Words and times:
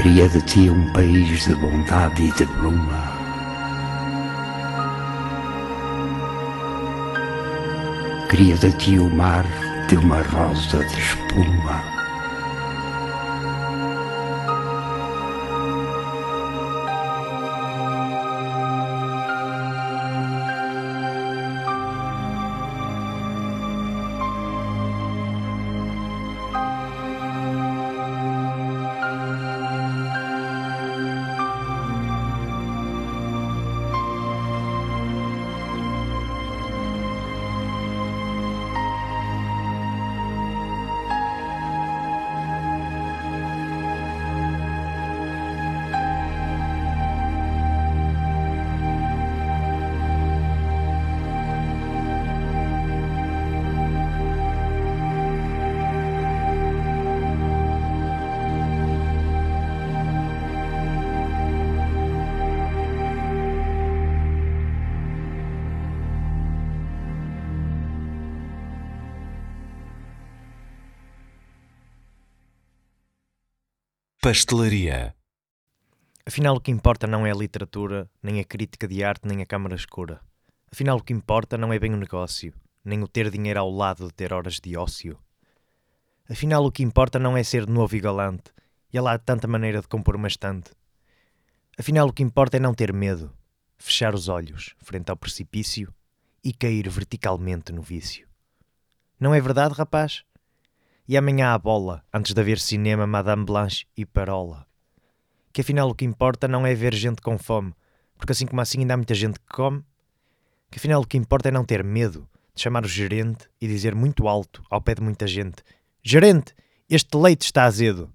Queria 0.00 0.28
de 0.28 0.40
ti 0.42 0.70
um 0.70 0.92
país 0.92 1.44
de 1.44 1.56
bondade 1.56 2.22
e 2.22 2.30
de 2.30 2.44
bruma. 2.44 3.02
Queria 8.30 8.56
de 8.56 8.70
ti 8.74 8.96
o 8.96 9.10
mar 9.10 9.44
de 9.88 9.96
uma 9.96 10.22
rosa 10.22 10.84
de 10.84 11.00
espuma. 11.00 11.97
Pastelaria. 74.28 75.16
Afinal, 76.26 76.56
o 76.56 76.60
que 76.60 76.70
importa 76.70 77.06
não 77.06 77.26
é 77.26 77.30
a 77.30 77.34
literatura, 77.34 78.10
nem 78.22 78.38
a 78.40 78.44
crítica 78.44 78.86
de 78.86 79.02
arte, 79.02 79.26
nem 79.26 79.40
a 79.40 79.46
câmara 79.46 79.74
escura. 79.74 80.20
Afinal, 80.70 80.98
o 80.98 81.02
que 81.02 81.14
importa 81.14 81.56
não 81.56 81.72
é 81.72 81.78
bem 81.78 81.94
o 81.94 81.96
negócio, 81.96 82.52
nem 82.84 83.02
o 83.02 83.08
ter 83.08 83.30
dinheiro 83.30 83.58
ao 83.58 83.70
lado 83.70 84.06
de 84.06 84.12
ter 84.12 84.34
horas 84.34 84.60
de 84.60 84.76
ócio. 84.76 85.18
Afinal, 86.28 86.62
o 86.62 86.70
que 86.70 86.82
importa 86.82 87.18
não 87.18 87.38
é 87.38 87.42
ser 87.42 87.66
novo 87.66 87.96
e 87.96 88.00
galante, 88.00 88.52
e 88.92 88.98
há 88.98 89.00
lá 89.00 89.18
tanta 89.18 89.48
maneira 89.48 89.80
de 89.80 89.88
compor 89.88 90.14
uma 90.14 90.28
estante. 90.28 90.72
Afinal, 91.78 92.06
o 92.06 92.12
que 92.12 92.22
importa 92.22 92.58
é 92.58 92.60
não 92.60 92.74
ter 92.74 92.92
medo, 92.92 93.32
fechar 93.78 94.14
os 94.14 94.28
olhos 94.28 94.74
frente 94.76 95.08
ao 95.08 95.16
precipício 95.16 95.90
e 96.44 96.52
cair 96.52 96.86
verticalmente 96.90 97.72
no 97.72 97.80
vício. 97.80 98.28
Não 99.18 99.34
é 99.34 99.40
verdade, 99.40 99.72
rapaz? 99.72 100.22
E 101.10 101.16
amanhã 101.16 101.54
à 101.54 101.58
bola, 101.58 102.04
antes 102.12 102.34
de 102.34 102.40
haver 102.42 102.58
cinema, 102.58 103.06
Madame 103.06 103.42
Blanche 103.42 103.86
e 103.96 104.04
Parola. 104.04 104.66
Que 105.50 105.62
afinal 105.62 105.88
o 105.88 105.94
que 105.94 106.04
importa 106.04 106.46
não 106.46 106.66
é 106.66 106.74
ver 106.74 106.94
gente 106.94 107.22
com 107.22 107.38
fome, 107.38 107.72
porque 108.18 108.32
assim 108.32 108.44
como 108.44 108.60
assim 108.60 108.80
ainda 108.80 108.92
há 108.92 108.96
muita 108.98 109.14
gente 109.14 109.40
que 109.40 109.46
come. 109.46 109.82
Que 110.70 110.76
afinal 110.76 111.00
o 111.00 111.06
que 111.06 111.16
importa 111.16 111.48
é 111.48 111.50
não 111.50 111.64
ter 111.64 111.82
medo 111.82 112.28
de 112.54 112.60
chamar 112.60 112.84
o 112.84 112.88
gerente 112.88 113.48
e 113.58 113.66
dizer 113.66 113.94
muito 113.94 114.28
alto, 114.28 114.62
ao 114.68 114.82
pé 114.82 114.96
de 114.96 115.00
muita 115.00 115.26
gente: 115.26 115.62
Gerente, 116.02 116.54
este 116.90 117.16
leite 117.16 117.46
está 117.46 117.64
azedo. 117.64 118.12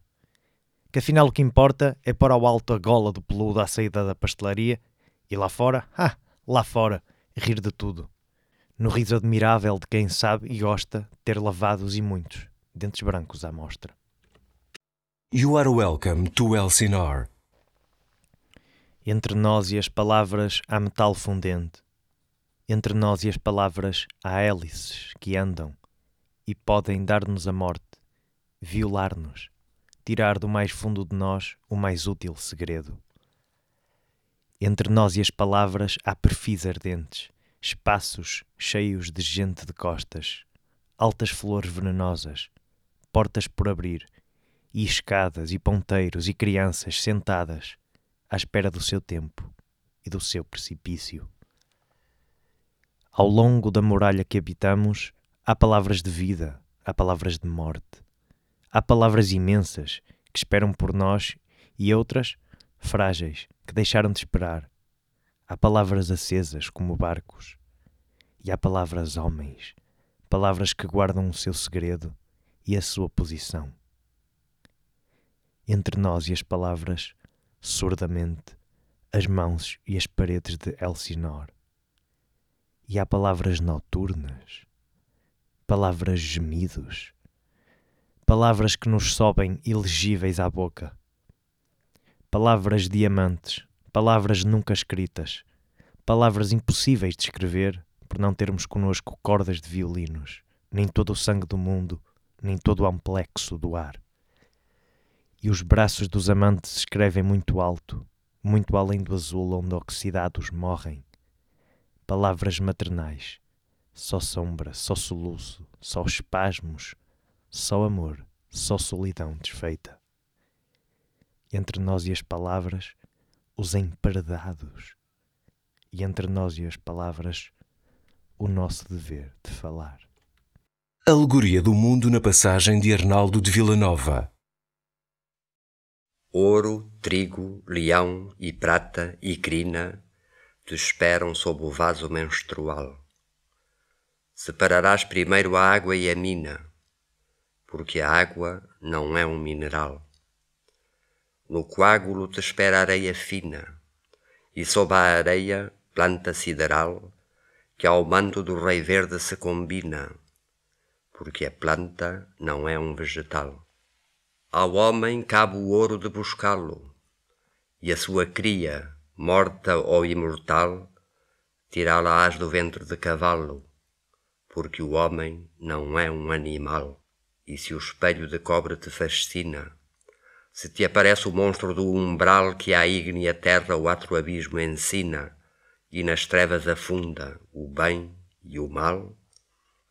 Que 0.91 0.99
afinal 0.99 1.25
o 1.25 1.31
que 1.31 1.41
importa 1.41 1.97
é 2.05 2.13
pôr 2.13 2.29
ao 2.29 2.45
alto 2.45 2.73
a 2.73 2.77
gola 2.77 3.11
do 3.11 3.23
peludo 3.23 3.59
à 3.59 3.65
saída 3.65 4.05
da 4.05 4.13
pastelaria 4.13 4.79
e 5.31 5.35
lá 5.35 5.49
fora, 5.49 5.83
ah, 5.97 6.15
lá 6.47 6.63
fora, 6.63 7.01
rir 7.35 7.59
de 7.59 7.71
tudo. 7.71 8.07
No 8.77 8.91
riso 8.91 9.15
admirável 9.15 9.79
de 9.79 9.87
quem 9.89 10.07
sabe 10.07 10.47
e 10.53 10.59
gosta 10.59 11.09
ter 11.25 11.39
lavados 11.41 11.97
e 11.97 12.01
muitos 12.03 12.52
dentes 12.75 13.01
brancos 13.01 13.45
à 13.45 13.51
mostra. 13.51 13.95
You 15.31 15.57
are 15.57 15.69
welcome 15.69 16.29
to 16.31 16.55
Elsinore. 16.55 17.27
Entre 19.05 19.35
nós 19.35 19.71
e 19.71 19.77
as 19.77 19.87
palavras 19.87 20.61
há 20.67 20.79
metal 20.79 21.13
fundente. 21.13 21.83
Entre 22.67 22.93
nós 22.93 23.23
e 23.23 23.29
as 23.29 23.37
palavras 23.37 24.07
há 24.23 24.39
hélices 24.41 25.13
que 25.19 25.37
andam 25.37 25.75
e 26.47 26.55
podem 26.55 27.05
dar-nos 27.05 27.47
a 27.47 27.53
morte, 27.53 27.83
violar-nos, 28.59 29.49
tirar 30.03 30.39
do 30.39 30.47
mais 30.47 30.71
fundo 30.71 31.05
de 31.05 31.15
nós 31.15 31.55
o 31.69 31.75
mais 31.75 32.07
útil 32.07 32.35
segredo. 32.35 32.97
Entre 34.59 34.89
nós 34.89 35.15
e 35.15 35.21
as 35.21 35.29
palavras 35.29 35.97
há 36.03 36.15
perfis 36.15 36.65
ardentes, 36.65 37.29
espaços 37.61 38.43
cheios 38.57 39.11
de 39.11 39.21
gente 39.21 39.65
de 39.65 39.73
costas, 39.73 40.43
altas 40.97 41.29
flores 41.29 41.71
venenosas, 41.71 42.49
portas 43.13 43.47
por 43.47 43.69
abrir, 43.69 44.09
e 44.73 44.83
escadas 44.83 45.51
e 45.51 45.59
ponteiros 45.59 46.27
e 46.27 46.33
crianças 46.33 46.99
sentadas 46.99 47.77
à 48.27 48.35
espera 48.35 48.71
do 48.71 48.81
seu 48.81 48.99
tempo 48.99 49.53
e 50.03 50.09
do 50.09 50.19
seu 50.19 50.43
precipício. 50.43 51.29
Ao 53.11 53.27
longo 53.27 53.69
da 53.69 53.83
muralha 53.83 54.25
que 54.25 54.39
habitamos, 54.39 55.13
há 55.45 55.55
palavras 55.55 56.01
de 56.01 56.09
vida, 56.09 56.59
há 56.83 56.91
palavras 56.91 57.37
de 57.37 57.47
morte. 57.47 58.03
Há 58.71 58.81
palavras 58.81 59.31
imensas 59.31 60.01
que 60.33 60.39
esperam 60.39 60.73
por 60.73 60.91
nós 60.91 61.35
e 61.77 61.93
outras, 61.93 62.35
frágeis, 62.79 63.47
que 63.67 63.73
deixaram 63.75 64.11
de 64.11 64.17
esperar. 64.17 64.67
Há 65.47 65.55
palavras 65.55 66.09
acesas 66.09 66.71
como 66.71 66.95
barcos. 66.95 67.55
E 68.43 68.51
há 68.51 68.57
palavras 68.57 69.15
homens, 69.15 69.75
palavras 70.27 70.73
que 70.73 70.87
guardam 70.87 71.29
o 71.29 71.33
seu 71.33 71.53
segredo 71.53 72.13
e 72.65 72.77
a 72.77 72.81
sua 72.81 73.09
posição. 73.09 73.71
Entre 75.67 75.99
nós 75.99 76.27
e 76.27 76.33
as 76.33 76.41
palavras, 76.41 77.13
surdamente, 77.61 78.57
as 79.11 79.27
mãos 79.27 79.77
e 79.87 79.97
as 79.97 80.07
paredes 80.07 80.57
de 80.57 80.75
Elsinor. 80.81 81.47
E 82.87 82.99
há 82.99 83.05
palavras 83.05 83.59
noturnas, 83.59 84.65
palavras 85.65 86.19
gemidos, 86.19 87.13
palavras 88.25 88.75
que 88.75 88.89
nos 88.89 89.13
sobem 89.13 89.59
ilegíveis 89.65 90.39
à 90.39 90.49
boca, 90.49 90.97
palavras 92.29 92.89
diamantes, 92.89 93.65
palavras 93.91 94.43
nunca 94.43 94.73
escritas, 94.73 95.43
palavras 96.05 96.51
impossíveis 96.51 97.15
de 97.15 97.23
escrever 97.23 97.85
por 98.09 98.19
não 98.19 98.33
termos 98.33 98.65
conosco 98.65 99.17
cordas 99.21 99.61
de 99.61 99.69
violinos, 99.69 100.41
nem 100.71 100.87
todo 100.87 101.11
o 101.11 101.15
sangue 101.15 101.47
do 101.47 101.57
mundo 101.57 102.01
nem 102.43 102.57
todo 102.57 102.81
o 102.81 102.85
amplexo 102.85 103.57
do 103.57 103.75
ar. 103.75 103.99
E 105.41 105.49
os 105.49 105.61
braços 105.61 106.07
dos 106.09 106.29
amantes 106.29 106.75
escrevem 106.75 107.23
muito 107.23 107.61
alto, 107.61 108.05
muito 108.43 108.75
além 108.75 109.01
do 109.01 109.15
azul 109.15 109.53
onde 109.53 109.73
oxidados 109.73 110.49
morrem. 110.51 111.03
Palavras 112.05 112.59
maternais, 112.59 113.39
só 113.93 114.19
sombra, 114.19 114.73
só 114.73 114.93
soluço, 114.93 115.65
só 115.79 116.03
espasmos, 116.03 116.95
só 117.49 117.85
amor, 117.85 118.25
só 118.49 118.77
solidão 118.77 119.37
desfeita. 119.37 119.97
Entre 121.51 121.79
nós 121.79 122.05
e 122.05 122.11
as 122.11 122.21
palavras, 122.21 122.93
os 123.55 123.73
emparedados. 123.73 124.95
E 125.91 126.03
entre 126.03 126.27
nós 126.27 126.57
e 126.57 126.65
as 126.65 126.75
palavras, 126.75 127.51
o 128.37 128.47
nosso 128.47 128.87
dever 128.89 129.33
de 129.43 129.51
falar. 129.51 129.99
Alegoria 131.05 131.61
do 131.61 131.73
mundo 131.73 132.09
na 132.09 132.21
passagem 132.21 132.79
de 132.79 132.93
Arnaldo 132.93 133.41
de 133.41 133.51
Villanova. 133.51 134.31
Ouro, 136.31 136.89
trigo, 137.01 137.61
leão 137.67 138.33
e 138.39 138.53
prata 138.53 139.19
e 139.21 139.35
crina 139.35 140.01
te 140.65 140.73
esperam 140.73 141.35
sob 141.35 141.61
o 141.61 141.69
vaso 141.69 142.09
menstrual. 142.09 143.05
Separarás 144.33 145.03
primeiro 145.03 145.57
a 145.57 145.73
água 145.73 145.93
e 145.93 146.09
a 146.09 146.15
mina, 146.15 146.65
porque 147.67 147.99
a 147.99 148.09
água 148.09 148.63
não 148.79 149.17
é 149.17 149.25
um 149.25 149.37
mineral. 149.37 150.09
No 151.49 151.65
coágulo 151.65 152.29
te 152.29 152.39
espera 152.39 152.79
areia 152.79 153.13
fina, 153.13 153.77
e 154.55 154.63
sob 154.63 154.93
a 154.93 155.17
areia 155.17 155.73
planta 155.93 156.33
sideral 156.33 157.11
que 157.77 157.85
ao 157.85 158.05
manto 158.05 158.41
do 158.41 158.57
rei 158.57 158.79
verde 158.81 159.19
se 159.19 159.35
combina 159.35 160.22
porque 161.13 161.45
a 161.45 161.51
planta 161.51 162.27
não 162.39 162.67
é 162.67 162.77
um 162.77 162.95
vegetal. 162.95 163.65
Ao 164.51 164.73
homem 164.73 165.21
cabe 165.21 165.55
o 165.55 165.69
ouro 165.69 165.97
de 165.97 166.09
buscá-lo, 166.09 166.93
e 167.81 167.93
a 167.93 167.97
sua 167.97 168.25
cria, 168.25 168.91
morta 169.15 169.77
ou 169.77 170.05
imortal, 170.05 170.91
tirá-la-ás 171.69 172.37
do 172.37 172.49
ventre 172.49 172.83
de 172.83 172.97
cavalo, 172.97 173.65
porque 174.49 174.81
o 174.81 174.91
homem 174.91 175.49
não 175.59 175.97
é 175.97 176.09
um 176.09 176.31
animal. 176.31 177.01
E 177.45 177.57
se 177.57 177.73
o 177.73 177.77
espelho 177.77 178.27
de 178.27 178.39
cobre 178.39 178.75
te 178.77 178.89
fascina, 178.89 179.75
se 180.51 180.69
te 180.69 180.85
aparece 180.85 181.27
o 181.27 181.31
monstro 181.31 181.73
do 181.73 181.91
umbral 181.91 182.55
que 182.55 182.73
à 182.73 182.87
ígnea 182.87 183.33
terra 183.33 183.75
o 183.75 183.89
atro 183.89 184.15
abismo 184.15 184.59
ensina 184.59 185.35
e 185.91 186.03
nas 186.03 186.25
trevas 186.27 186.67
afunda 186.67 187.39
o 187.51 187.67
bem 187.67 188.15
e 188.43 188.59
o 188.59 188.69
mal, 188.69 189.17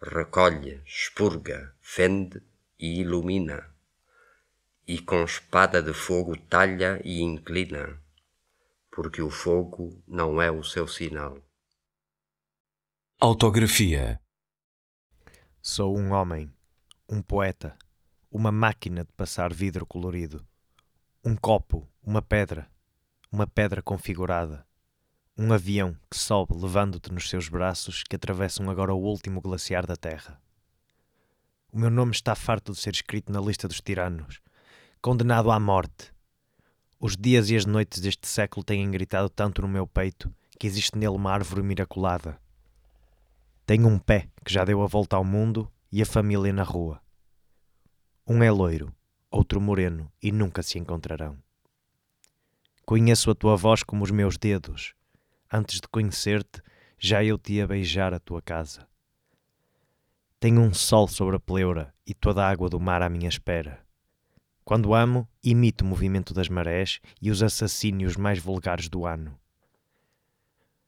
recolhe, 0.03 0.83
expurga, 0.85 1.75
fende 1.81 2.43
e 2.79 3.01
ilumina, 3.01 3.75
e 4.87 4.99
com 5.01 5.25
espada 5.25 5.83
de 5.83 5.93
fogo 5.93 6.37
talha 6.37 7.01
e 7.05 7.23
inclina, 7.23 8.01
porque 8.91 9.23
o 9.23 9.31
fogo 9.31 10.03
não 10.07 10.43
é 10.43 10.51
o 10.51 10.63
seu 10.63 10.89
sinal. 10.89 11.39
Autografia 13.21 14.21
Sou 15.61 15.97
um 15.97 16.11
homem, 16.11 16.53
um 17.09 17.23
poeta, 17.23 17.79
uma 18.31 18.51
máquina 18.51 19.05
de 19.05 19.13
passar 19.13 19.55
vidro 19.55 19.87
colorido 19.87 20.45
um 21.25 21.37
copo, 21.37 21.89
uma 22.03 22.21
pedra, 22.21 22.69
uma 23.31 23.47
pedra 23.47 23.81
configurada, 23.81 24.67
um 25.43 25.53
avião 25.53 25.97
que 26.09 26.17
sobe 26.17 26.55
levando-te 26.55 27.13
nos 27.13 27.29
seus 27.29 27.49
braços 27.49 28.05
que 28.05 28.15
atravessam 28.15 28.71
agora 28.71 28.95
o 28.95 29.03
último 29.03 29.41
glaciar 29.41 29.85
da 29.85 29.97
Terra. 29.97 30.41
O 31.73 31.81
meu 31.81 31.91
nome 31.91 32.13
está 32.13 32.37
farto 32.37 32.71
de 32.71 32.79
ser 32.79 32.95
escrito 32.95 33.33
na 33.33 33.41
lista 33.41 33.67
dos 33.67 33.81
tiranos, 33.81 34.41
condenado 35.01 35.51
à 35.51 35.59
morte. 35.59 36.15
Os 37.01 37.17
dias 37.17 37.51
e 37.51 37.57
as 37.57 37.67
noites 37.67 38.01
deste 38.01 38.29
século 38.29 38.63
têm 38.63 38.89
gritado 38.89 39.29
tanto 39.29 39.63
no 39.63 39.69
meu 39.69 39.85
peito 39.85 40.33
que 40.61 40.67
existe 40.69 40.97
nele 40.97 41.17
uma 41.17 41.33
árvore 41.33 41.61
miraculada. 41.61 42.39
Tenho 43.67 43.89
um 43.89 43.99
pé 43.99 44.29
que 44.45 44.53
já 44.53 44.65
deu 44.65 44.81
a 44.81 44.87
volta 44.87 45.17
ao 45.17 45.25
mundo 45.25 45.69
e 45.91 46.01
a 46.01 46.07
família 46.07 46.53
na 46.53 46.63
rua. 46.63 47.01
Um 48.25 48.45
é 48.45 48.51
loiro, 48.53 48.95
outro 49.29 49.61
moreno, 49.61 50.09
e 50.23 50.31
nunca 50.31 50.63
se 50.63 50.79
encontrarão. 50.79 51.37
Conheço 52.87 53.29
a 53.29 53.35
tua 53.35 53.57
voz 53.57 53.83
como 53.83 54.05
os 54.05 54.13
meus 54.13 54.39
dedos. 54.39 54.95
Antes 55.55 55.83
de 55.83 55.89
conhecer-te, 55.89 56.63
já 56.99 57.23
eu 57.23 57.37
te 57.37 57.53
ia 57.53 57.67
beijar 57.67 58.15
a 58.15 58.19
tua 58.19 58.41
casa. 58.41 58.89
Tenho 60.41 60.63
um 60.63 60.73
sol 60.73 61.07
sobre 61.07 61.37
a 61.37 61.41
pleura 61.41 61.93
e 62.07 62.15
toda 62.15 62.43
a 62.43 62.49
água 62.49 62.71
do 62.71 62.81
mar 62.81 63.03
à 63.03 63.11
minha 63.11 63.29
espera. 63.29 63.85
Quando 64.65 64.95
amo, 64.95 65.29
imito 65.45 65.85
o 65.85 65.87
movimento 65.87 66.33
das 66.33 66.49
marés 66.49 67.01
e 67.21 67.31
os 67.31 67.43
assassínios 67.43 68.17
mais 68.17 68.39
vulgares 68.39 68.89
do 68.89 69.05
ano. 69.05 69.39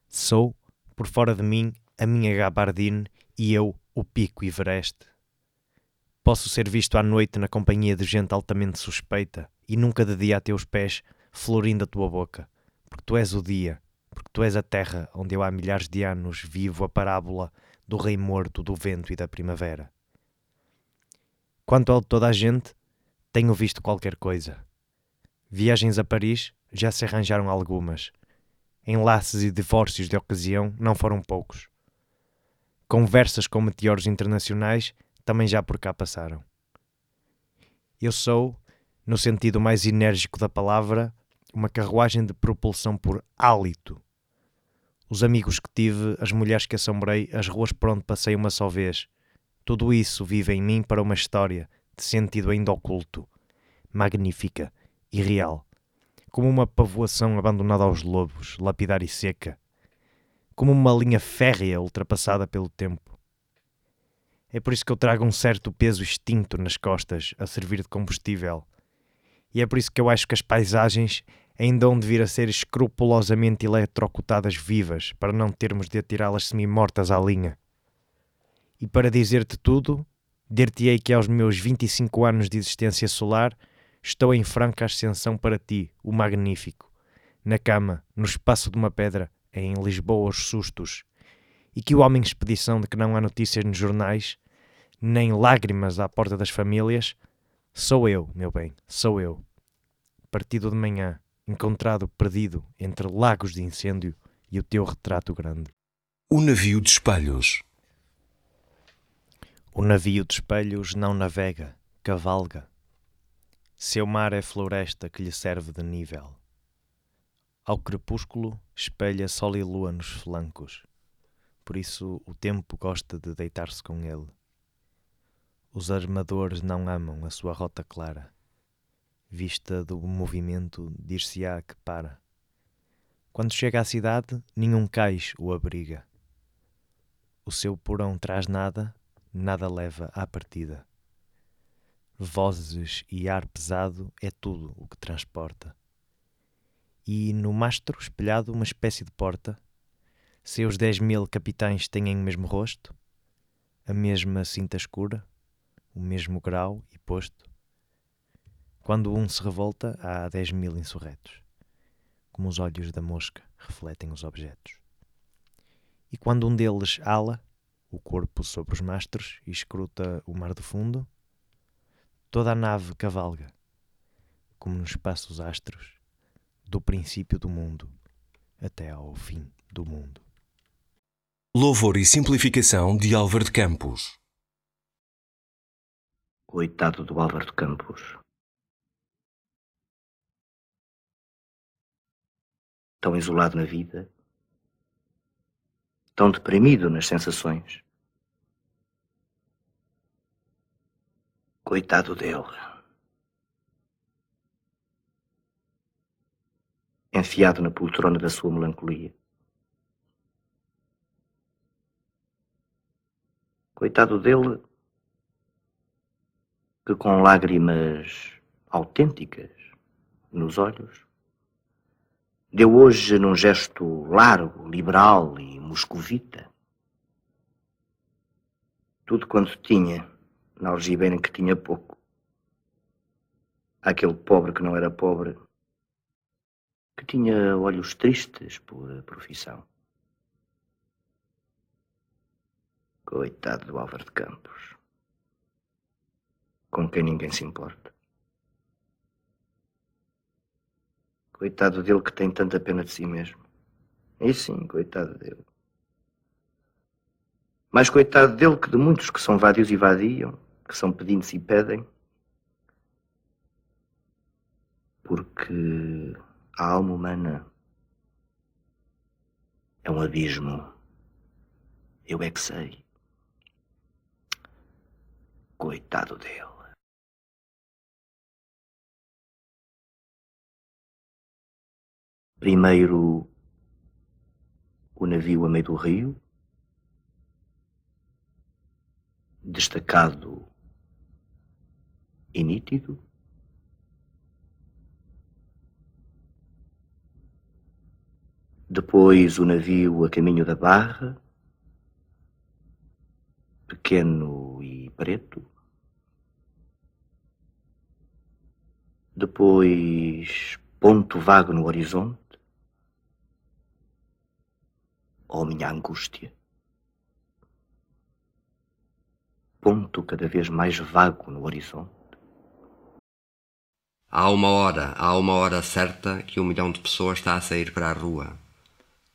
Sou, 0.09 0.57
por 0.97 1.07
fora 1.09 1.35
de 1.35 1.43
mim, 1.43 1.71
a 1.99 2.07
minha 2.07 2.35
gabardine 2.35 3.05
e 3.37 3.53
eu, 3.53 3.79
o 3.95 4.03
pico 4.03 4.47
Everest. 4.47 4.97
Posso 6.23 6.49
ser 6.49 6.71
visto 6.71 6.97
à 6.97 7.03
noite 7.03 7.39
na 7.39 7.49
companhia 7.49 7.95
de 7.95 8.05
gente 8.05 8.33
altamente 8.33 8.79
suspeita 8.79 9.47
e 9.69 9.77
nunca 9.77 10.07
de 10.07 10.17
dia 10.17 10.39
a 10.39 10.41
teus 10.41 10.65
pés, 10.65 11.03
florindo 11.31 11.85
a 11.85 11.87
tua 11.87 12.09
boca, 12.09 12.49
porque 12.89 13.05
tu 13.05 13.15
és 13.15 13.35
o 13.35 13.43
dia, 13.43 13.84
tu 14.35 14.43
és 14.43 14.57
a 14.57 14.65
terra 14.65 15.09
onde 15.15 15.37
eu 15.37 15.45
há 15.45 15.51
milhares 15.53 15.89
de 15.89 16.03
anos 16.03 16.43
vivo 16.43 16.83
a 16.83 16.89
parábola 16.89 17.53
do 17.87 17.97
rei 17.97 18.17
morto, 18.17 18.65
do 18.65 18.75
vento 18.75 19.13
e 19.13 19.17
da 19.17 19.29
primavera. 19.29 19.89
Quanto 21.65 21.93
a 21.93 22.03
toda 22.03 22.27
a 22.27 22.33
gente, 22.33 22.75
tenho 23.33 23.55
visto 23.55 23.81
qualquer 23.81 24.17
coisa. 24.17 24.59
Viagens 25.49 26.01
a 26.01 26.05
Paris 26.05 26.53
já 26.73 26.91
se 26.91 27.05
arranjaram 27.05 27.49
algumas. 27.49 28.11
Enlaces 28.85 29.45
e 29.45 29.53
divórcios 29.53 30.09
de 30.09 30.17
ocasião 30.17 30.75
não 30.81 30.97
foram 30.97 31.23
poucos. 31.23 31.69
Conversas 32.89 33.47
com 33.47 33.61
meteoros 33.61 34.09
internacionais 34.09 34.93
também 35.25 35.47
já 35.47 35.63
por 35.63 35.79
cá 35.79 35.95
passaram. 35.95 36.43
Eu 38.03 38.11
sou, 38.11 38.57
no 39.07 39.17
sentido 39.17 39.61
mais 39.61 39.87
enérgico 39.87 40.41
da 40.41 40.49
palavra, 40.49 41.15
uma 41.55 41.69
carruagem 41.69 42.27
de 42.27 42.35
propulsão 42.35 42.97
por 42.97 43.25
hálito. 43.39 44.03
Os 45.09 45.23
amigos 45.23 45.61
que 45.61 45.69
tive, 45.75 46.17
as 46.19 46.33
mulheres 46.33 46.67
que 46.67 46.77
assombrei, 46.77 47.29
as 47.33 47.47
ruas 47.47 47.73
por 47.73 47.91
onde 47.91 48.05
passei 48.05 48.35
uma 48.35 48.51
só 48.51 48.69
vez, 48.69 49.07
tudo 49.65 49.93
isso 49.93 50.25
vive 50.25 50.53
em 50.53 50.63
mim 50.63 50.83
para 50.83 51.03
uma 51.03 51.15
história 51.15 51.69
de 51.97 52.03
sentido 52.03 52.51
ainda 52.51 52.73
oculto, 52.73 53.29
magnífica 53.93 54.73
e 55.13 55.23
real, 55.23 55.67
como 56.31 56.49
uma 56.49 56.67
pavoação 56.67 57.39
abandonada 57.39 57.85
aos 57.85 58.03
lobos, 58.03 58.59
lapidar 58.59 59.03
e 59.03 59.09
seca, 59.09 59.59
como 60.55 60.73
uma 60.73 60.93
linha 60.93 61.21
férrea 61.21 61.81
ultrapassada 61.81 62.47
pelo 62.47 62.69
tempo. 62.69 63.19
É 64.53 64.61
por 64.61 64.73
isso 64.73 64.85
que 64.85 64.93
eu 64.93 64.97
trago 64.97 65.25
um 65.25 65.33
certo 65.33 65.73
peso 65.73 66.03
extinto 66.03 66.57
nas 66.57 66.77
costas 66.77 67.35
a 67.39 67.47
servir 67.47 67.83
de 67.83 67.89
combustível. 67.89 68.65
E 69.53 69.61
é 69.61 69.67
por 69.67 69.79
isso 69.79 69.91
que 69.91 70.01
eu 70.01 70.09
acho 70.09 70.29
que 70.29 70.35
as 70.35 70.43
paisagens 70.43 71.23
ainda 71.59 71.87
hão 71.87 71.99
de 71.99 72.07
vir 72.07 72.21
a 72.21 72.27
ser 72.27 72.49
escrupulosamente 72.49 73.65
eletrocutadas 73.65 74.57
vivas 74.57 75.13
para 75.19 75.33
não 75.33 75.51
termos 75.51 75.89
de 75.89 75.99
atirá-las 75.99 76.47
semi-mortas 76.47 77.11
à 77.11 77.19
linha. 77.21 77.57
E 78.81 78.87
para 78.87 79.11
dizer-te 79.11 79.57
tudo, 79.57 80.05
dir-te-ei 80.51 80.99
que 80.99 81.13
aos 81.13 81.29
meus 81.29 81.59
25 81.59 82.25
anos 82.25 82.49
de 82.49 82.59
existência 82.59 83.09
solar 83.09 83.57
estou 84.03 84.35
em 84.35 84.45
franca 84.45 84.85
ascensão 84.85 85.39
para 85.39 85.59
ti, 85.59 85.91
o 86.03 86.13
magnífico, 86.13 86.91
na 87.45 87.59
cama, 87.59 88.05
no 88.15 88.25
espaço 88.25 88.71
de 88.71 88.77
uma 88.77 88.91
pedra, 88.91 89.31
em 89.53 89.75
Lisboa 89.75 90.27
aos 90.27 90.47
sustos, 90.47 91.05
e 91.75 91.83
que 91.83 91.95
o 91.95 92.01
homem 92.01 92.21
expedição 92.21 92.81
de 92.81 92.87
que 92.87 92.97
não 92.97 93.17
há 93.17 93.21
notícias 93.21 93.65
nos 93.65 93.79
jornais 93.79 94.37
nem 95.01 95.33
lágrimas 95.33 96.01
à 96.01 96.09
porta 96.09 96.37
das 96.37 96.51
famílias, 96.51 97.15
sou 97.73 98.09
eu, 98.09 98.31
meu 98.35 98.51
bem, 98.51 98.75
sou 98.89 99.21
eu. 99.21 99.45
Partido 100.31 100.71
de 100.71 100.77
manhã, 100.77 101.21
encontrado 101.47 102.09
perdido 102.09 102.65
entre 102.79 103.07
lagos 103.07 103.53
de 103.53 103.63
incêndio 103.63 104.15
e 104.51 104.59
o 104.59 104.63
teu 104.63 104.85
retrato 104.85 105.35
grande. 105.35 105.71
O 106.31 106.41
navio 106.41 106.81
de 106.81 106.89
espelhos. 106.91 107.63
O 109.73 109.83
navio 109.83 110.25
de 110.25 110.35
espelhos 110.35 110.95
não 110.95 111.13
navega, 111.13 111.77
cavalga. 112.03 112.69
Seu 113.77 114.07
mar 114.07 114.33
é 114.33 114.41
floresta 114.41 115.11
que 115.11 115.23
lhe 115.23 115.33
serve 115.33 115.73
de 115.73 115.83
nível. 115.83 116.35
Ao 117.65 117.79
crepúsculo 117.79 118.61
espelha 118.75 119.29
sol 119.29 119.57
e 119.57 119.63
lua 119.63 119.93
nos 119.93 120.09
flancos. 120.09 120.85
Por 121.65 121.77
isso 121.77 122.21
o 122.27 122.35
tempo 122.35 122.77
gosta 122.77 123.19
de 123.19 123.35
deitar-se 123.35 123.83
com 123.83 124.05
ele. 124.05 124.29
Os 125.73 125.91
armadores 125.91 126.63
não 126.63 126.89
amam 126.89 127.25
a 127.25 127.31
sua 127.31 127.53
rota 127.53 127.83
clara. 127.83 128.34
Vista 129.37 129.85
do 129.85 130.01
movimento, 130.01 130.95
dir-se-á 130.97 131.61
que 131.61 131.75
para. 131.85 132.21
Quando 133.33 133.53
chega 133.53 133.81
à 133.81 133.85
cidade, 133.85 134.41
nenhum 134.55 134.87
cais 134.87 135.33
o 135.41 135.53
abriga. 135.53 136.07
O 137.45 137.51
seu 137.51 137.77
porão 137.77 138.17
traz 138.17 138.47
nada, 138.47 138.95
nada 139.33 139.69
leva 139.69 140.09
à 140.15 140.25
partida. 140.25 140.87
Vozes 142.17 143.03
e 143.11 143.29
ar 143.29 143.45
pesado 143.49 144.13
é 144.23 144.31
tudo 144.31 144.73
o 144.77 144.87
que 144.87 144.97
transporta. 144.99 145.77
E 147.05 147.33
no 147.33 147.53
mastro 147.53 147.99
espelhado 147.99 148.53
uma 148.53 148.63
espécie 148.63 149.03
de 149.03 149.11
porta, 149.11 149.61
seus 150.45 150.77
dez 150.77 151.01
mil 151.01 151.27
capitães 151.27 151.89
têm 151.89 152.15
o 152.15 152.19
mesmo 152.21 152.47
rosto, 152.47 152.95
a 153.85 153.93
mesma 153.93 154.45
cinta 154.45 154.77
escura, 154.77 155.27
o 155.93 155.99
mesmo 155.99 156.41
grau 156.41 156.85
e 156.93 157.01
posto. 157.01 157.53
Quando 158.85 159.15
um 159.15 159.27
se 159.27 159.43
revolta, 159.43 159.99
há 160.03 160.29
dez 160.29 160.53
mil 160.53 160.77
insurretos, 160.77 161.43
como 162.31 162.51
os 162.51 162.59
olhos 162.59 162.93
da 162.93 163.01
mosca 163.01 163.43
refletem 163.57 164.13
os 164.13 164.23
objetos. 164.23 164.75
E 166.13 166.19
quando 166.19 166.47
um 166.47 166.55
deles 166.55 167.01
ala, 167.03 167.43
o 167.91 167.99
corpo 167.99 168.45
sobre 168.45 168.75
os 168.75 168.83
mastros, 168.83 169.41
e 169.47 169.51
escruta 169.51 170.23
o 170.27 170.37
mar 170.37 170.53
do 170.53 170.63
fundo, 170.63 171.09
toda 172.31 172.53
a 172.53 172.55
nave 172.55 172.95
cavalga, 172.95 173.47
como 174.59 174.75
nos 174.75 174.91
espaços 174.91 175.41
astros, 175.41 175.95
do 176.67 176.79
princípio 176.79 177.39
do 177.39 177.49
mundo 177.49 177.91
até 178.61 178.91
ao 178.91 179.15
fim 179.15 179.51
do 179.73 179.87
mundo. 179.87 180.21
Louvor 181.57 181.97
e 181.97 182.05
simplificação 182.05 182.99
de 182.99 183.15
Álvaro 183.15 183.47
de 183.47 183.51
Campos. 183.51 184.19
Coitado 186.47 187.03
do 187.03 187.19
Álvaro 187.19 187.47
de 187.47 187.53
Campos. 187.55 188.23
Tão 193.05 193.15
isolado 193.15 193.55
na 193.55 193.65
vida, 193.65 194.11
tão 196.17 196.31
deprimido 196.31 196.89
nas 196.89 197.07
sensações. 197.07 197.85
Coitado 201.63 202.17
dele. 202.17 202.49
Enfiado 207.13 207.61
na 207.61 207.71
poltrona 207.71 208.19
da 208.19 208.31
sua 208.31 208.51
melancolia. 208.51 209.15
Coitado 213.75 214.19
dele 214.19 214.63
que 216.87 216.95
com 216.95 217.21
lágrimas 217.21 218.33
autênticas 218.71 219.51
nos 220.33 220.57
olhos. 220.57 221.04
Deu 222.57 222.73
hoje 222.73 223.19
num 223.19 223.35
gesto 223.35 224.05
largo, 224.05 224.69
liberal 224.69 225.37
e 225.41 225.59
moscovita. 225.59 226.49
Tudo 229.05 229.27
quanto 229.27 229.59
tinha, 229.59 230.09
na 230.61 230.71
algibeira 230.71 231.21
que 231.21 231.33
tinha 231.33 231.57
pouco. 231.57 231.99
Aquele 233.83 234.15
pobre 234.15 234.53
que 234.53 234.63
não 234.63 234.77
era 234.77 234.89
pobre, 234.89 235.37
que 236.97 237.05
tinha 237.05 237.57
olhos 237.57 237.93
tristes 237.97 238.61
por 238.61 239.03
profissão. 239.03 239.67
Coitado 243.05 243.67
do 243.67 243.77
Álvaro 243.81 244.05
de 244.05 244.13
Campos, 244.13 244.77
com 246.71 246.89
quem 246.89 247.03
ninguém 247.03 247.33
se 247.33 247.43
importa. 247.43 247.94
Coitado 251.35 251.83
dele 251.83 252.01
que 252.01 252.13
tem 252.13 252.31
tanta 252.31 252.61
pena 252.61 252.85
de 252.85 252.93
si 252.93 253.05
mesmo. 253.05 253.45
E 254.21 254.33
sim, 254.33 254.67
coitado 254.69 255.19
dele. 255.19 255.45
Mais 257.73 257.91
coitado 257.91 258.37
dele 258.37 258.57
que 258.57 258.71
de 258.71 258.77
muitos 258.77 259.11
que 259.11 259.21
são 259.21 259.37
vádios 259.37 259.69
e 259.69 259.77
vadiam, 259.77 260.39
que 260.67 260.77
são 260.77 260.93
pedintes 260.93 261.33
e 261.33 261.41
pedem. 261.41 261.85
Porque 265.03 266.17
a 266.57 266.71
alma 266.71 266.95
humana 266.95 267.45
é 269.83 269.91
um 269.91 270.01
abismo. 270.01 270.73
Eu 272.07 272.23
é 272.23 272.31
que 272.31 272.41
sei. 272.41 272.87
Coitado 275.59 276.17
dele. 276.17 276.54
Primeiro 282.45 283.27
o 284.95 285.07
navio 285.07 285.47
a 285.47 285.49
meio 285.49 285.65
do 285.65 285.75
rio, 285.75 286.21
destacado 289.43 290.47
e 292.35 292.45
nítido. 292.45 293.03
Depois 298.69 299.39
o 299.39 299.47
navio 299.47 300.05
a 300.05 300.11
caminho 300.11 300.45
da 300.45 300.55
barra, 300.55 301.17
pequeno 303.67 304.63
e 304.63 304.91
preto. 304.91 305.43
Depois 309.17 310.59
ponto 310.79 311.19
vago 311.19 311.51
no 311.51 311.65
horizonte. 311.65 312.24
Oh, 315.37 315.45
minha 315.45 315.69
angústia! 315.69 316.33
Ponto 319.61 320.05
cada 320.05 320.29
vez 320.29 320.49
mais 320.49 320.79
vago 320.79 321.29
no 321.29 321.43
horizonte. 321.43 321.91
Há 324.09 324.31
uma 324.31 324.49
hora, 324.51 324.95
há 324.97 325.19
uma 325.19 325.33
hora 325.33 325.61
certa 325.61 326.23
que 326.23 326.39
um 326.39 326.45
milhão 326.45 326.71
de 326.71 326.79
pessoas 326.79 327.19
está 327.19 327.35
a 327.35 327.41
sair 327.41 327.73
para 327.73 327.91
a 327.91 327.93
rua. 327.93 328.39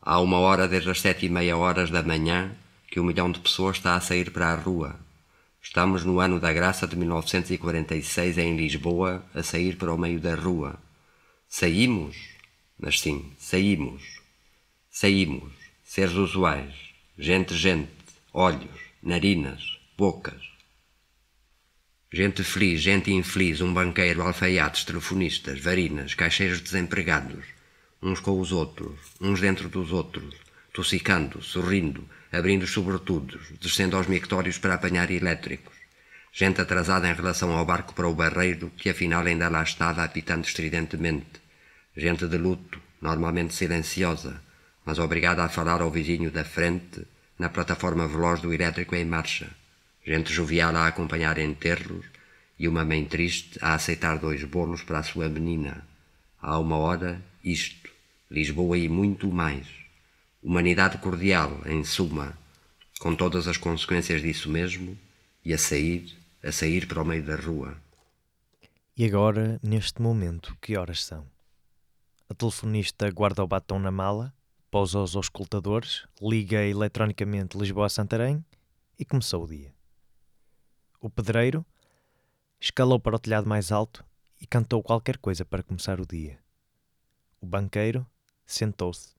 Há 0.02 0.20
uma 0.20 0.40
hora 0.40 0.68
desde 0.68 0.92
as 0.92 1.00
sete 1.00 1.26
e 1.26 1.30
meia 1.30 1.56
horas 1.56 1.90
da 1.90 2.04
manhã 2.04 2.54
que 2.92 3.00
um 3.00 3.06
milhão 3.06 3.32
de 3.32 3.40
pessoas 3.40 3.78
está 3.78 3.96
a 3.96 4.02
sair 4.02 4.30
para 4.30 4.52
a 4.52 4.56
rua. 4.56 5.00
Estamos 5.62 6.04
no 6.04 6.20
ano 6.20 6.38
da 6.38 6.52
graça 6.52 6.86
de 6.86 6.98
1946 6.98 8.38
em 8.38 8.58
Lisboa, 8.58 9.24
a 9.34 9.42
sair 9.42 9.78
para 9.78 9.94
o 9.94 9.98
meio 9.98 10.20
da 10.20 10.36
rua. 10.36 10.76
Saímos? 11.48 12.18
Mas 12.78 13.00
sim, 13.00 13.34
saímos. 13.38 14.20
Saímos 14.90 15.59
seres 15.90 16.14
usuais, 16.14 16.72
gente, 17.18 17.56
gente, 17.56 17.90
olhos, 18.32 18.80
narinas, 19.02 19.80
bocas. 19.98 20.40
Gente 22.14 22.44
feliz, 22.44 22.80
gente 22.80 23.12
infeliz, 23.12 23.60
um 23.60 23.74
banqueiro, 23.74 24.22
alfaiates, 24.22 24.84
telefonistas, 24.84 25.60
varinas, 25.60 26.14
caixeiros 26.14 26.62
desempregados, 26.62 27.44
uns 28.04 28.20
com 28.20 28.40
os 28.40 28.52
outros, 28.52 29.00
uns 29.20 29.42
dentro 29.42 29.68
dos 29.68 29.92
outros, 29.92 30.36
tossicando, 30.72 31.42
sorrindo, 31.42 32.08
abrindo 32.32 32.66
os 32.66 32.72
sobretudos, 32.72 33.42
descendo 33.60 33.98
aos 33.98 34.06
mictórios 34.06 34.60
para 34.60 34.76
apanhar 34.76 35.10
elétricos. 35.10 35.74
Gente 36.32 36.62
atrasada 36.62 37.10
em 37.10 37.16
relação 37.16 37.52
ao 37.58 37.66
barco 37.66 37.96
para 37.96 38.08
o 38.08 38.14
barreiro, 38.14 38.72
que 38.78 38.92
afinal 38.92 39.26
ainda 39.26 39.50
lá 39.50 39.64
estava 39.64 40.04
apitando 40.04 40.46
estridentemente. 40.46 41.42
Gente 41.98 42.28
de 42.28 42.38
luto, 42.38 42.80
normalmente 43.02 43.56
silenciosa, 43.56 44.40
mas 44.90 44.98
obrigada 44.98 45.44
a 45.44 45.50
falar 45.50 45.84
ao 45.84 45.92
vizinho 45.92 46.32
da 46.32 46.44
frente 46.44 47.06
na 47.38 47.48
plataforma 47.48 48.08
veloz 48.08 48.42
do 48.42 48.52
elétrico 48.52 48.96
em 48.96 49.06
marcha. 49.06 49.48
Gente 50.04 50.34
jovial 50.34 50.76
a 50.76 50.88
acompanhar 50.88 51.38
enterros 51.38 52.08
e 52.58 52.68
uma 52.68 52.84
mãe 52.84 53.06
triste 53.06 53.60
a 53.62 53.76
aceitar 53.76 54.18
dois 54.18 54.44
bolos 54.46 54.82
para 54.82 54.98
a 54.98 55.04
sua 55.04 55.30
menina. 55.30 55.86
Há 56.42 56.58
uma 56.58 56.76
hora, 56.78 57.24
isto, 57.44 57.88
Lisboa 58.32 58.80
e 58.80 58.90
muito 58.90 59.32
mais. 59.32 59.68
Humanidade 60.42 60.98
cordial, 60.98 61.62
em 61.68 61.84
suma, 61.84 62.36
com 63.00 63.14
todas 63.14 63.48
as 63.48 63.58
consequências 63.58 64.24
disso 64.24 64.50
mesmo, 64.50 64.98
e 65.46 65.54
a 65.54 65.58
sair, 65.60 66.18
a 66.44 66.52
sair 66.52 66.88
para 66.88 67.04
o 67.04 67.06
meio 67.06 67.22
da 67.22 67.36
rua. 67.36 67.78
E 68.98 69.06
agora, 69.06 69.60
neste 69.62 70.02
momento, 70.02 70.58
que 70.60 70.76
horas 70.76 71.06
são? 71.06 71.28
A 72.28 72.34
telefonista 72.34 73.08
guarda 73.12 73.44
o 73.44 73.48
batom 73.48 73.78
na 73.78 73.92
mala 73.92 74.34
pousa 74.70 75.00
os 75.00 75.16
auscultadores, 75.16 76.06
liga 76.22 76.64
eletronicamente 76.64 77.58
Lisboa 77.58 77.88
a 77.88 77.90
Santarém 77.90 78.44
e 78.98 79.04
começou 79.04 79.44
o 79.44 79.48
dia. 79.48 79.74
O 81.02 81.10
pedreiro 81.10 81.66
escalou 82.60 83.00
para 83.00 83.16
o 83.16 83.20
telhado 83.20 83.48
mais 83.48 83.72
alto 83.72 84.06
e 84.40 84.46
cantou 84.46 84.84
qualquer 84.84 85.18
coisa 85.18 85.44
para 85.44 85.64
começar 85.64 86.00
o 86.00 86.06
dia. 86.06 86.40
O 87.42 87.48
banqueiro 87.48 88.06
sentou-se, 88.46 89.16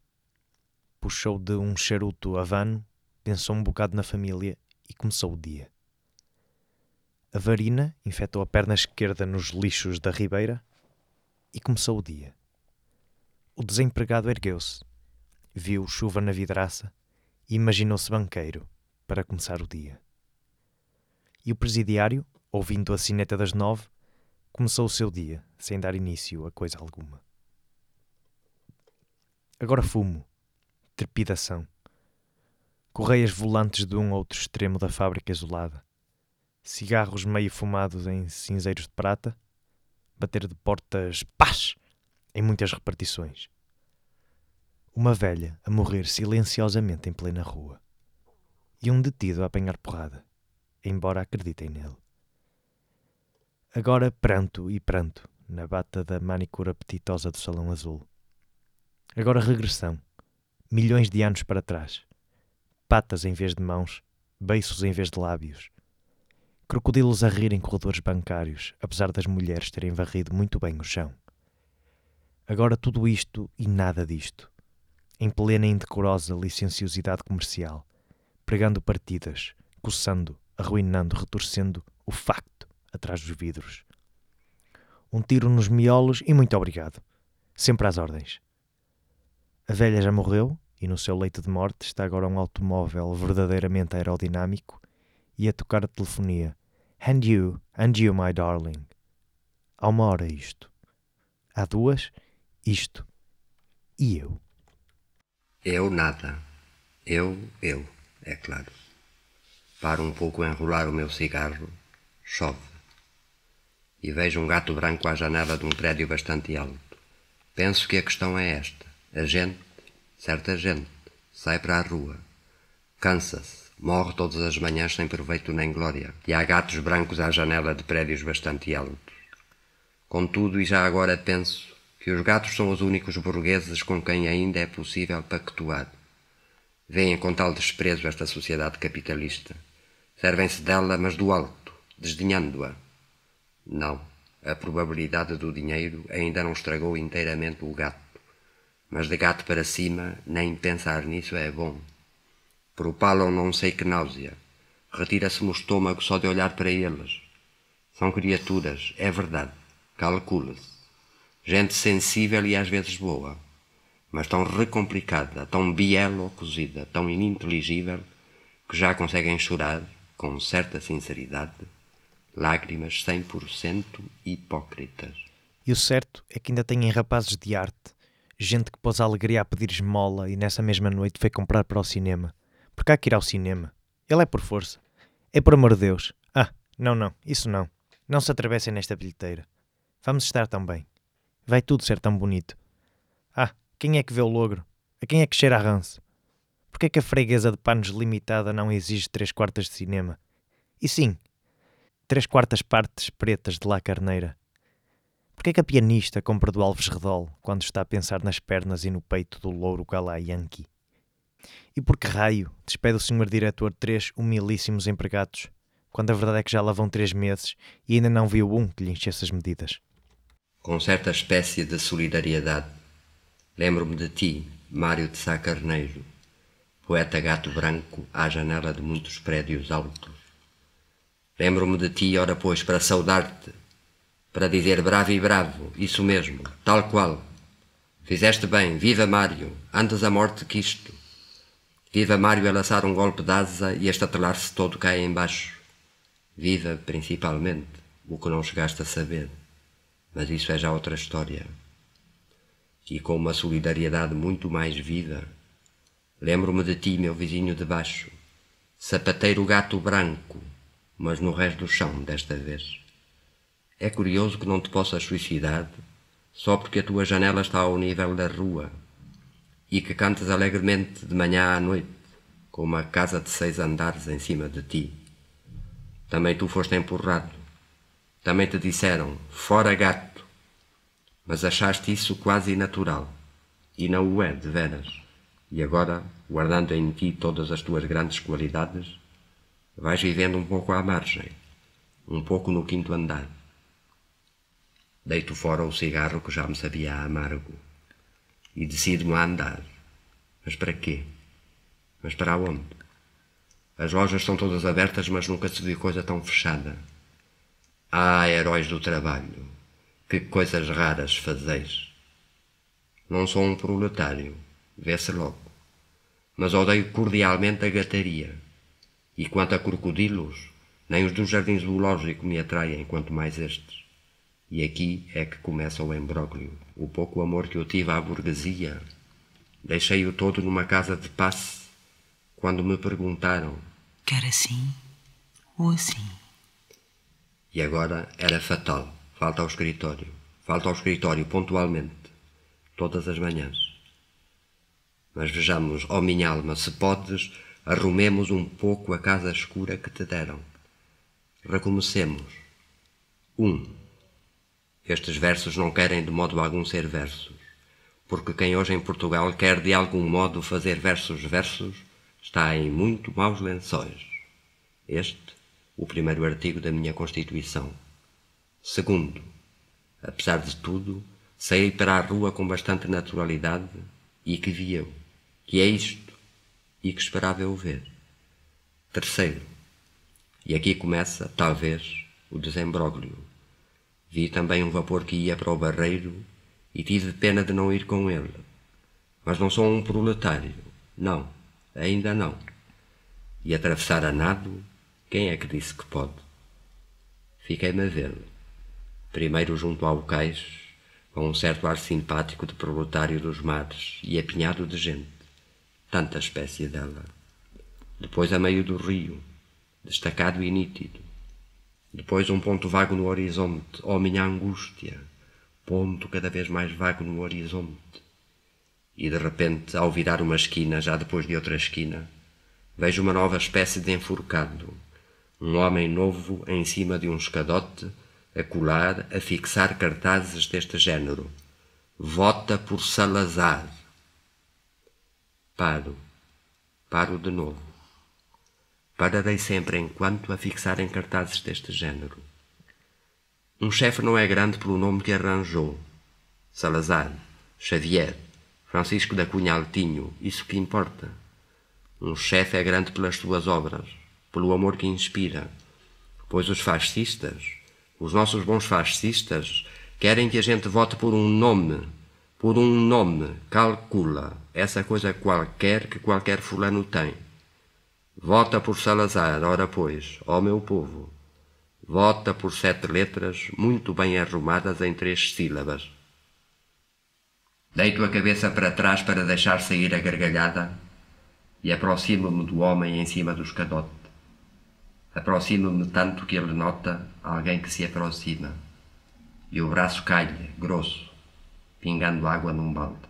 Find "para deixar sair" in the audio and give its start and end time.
479.02-479.94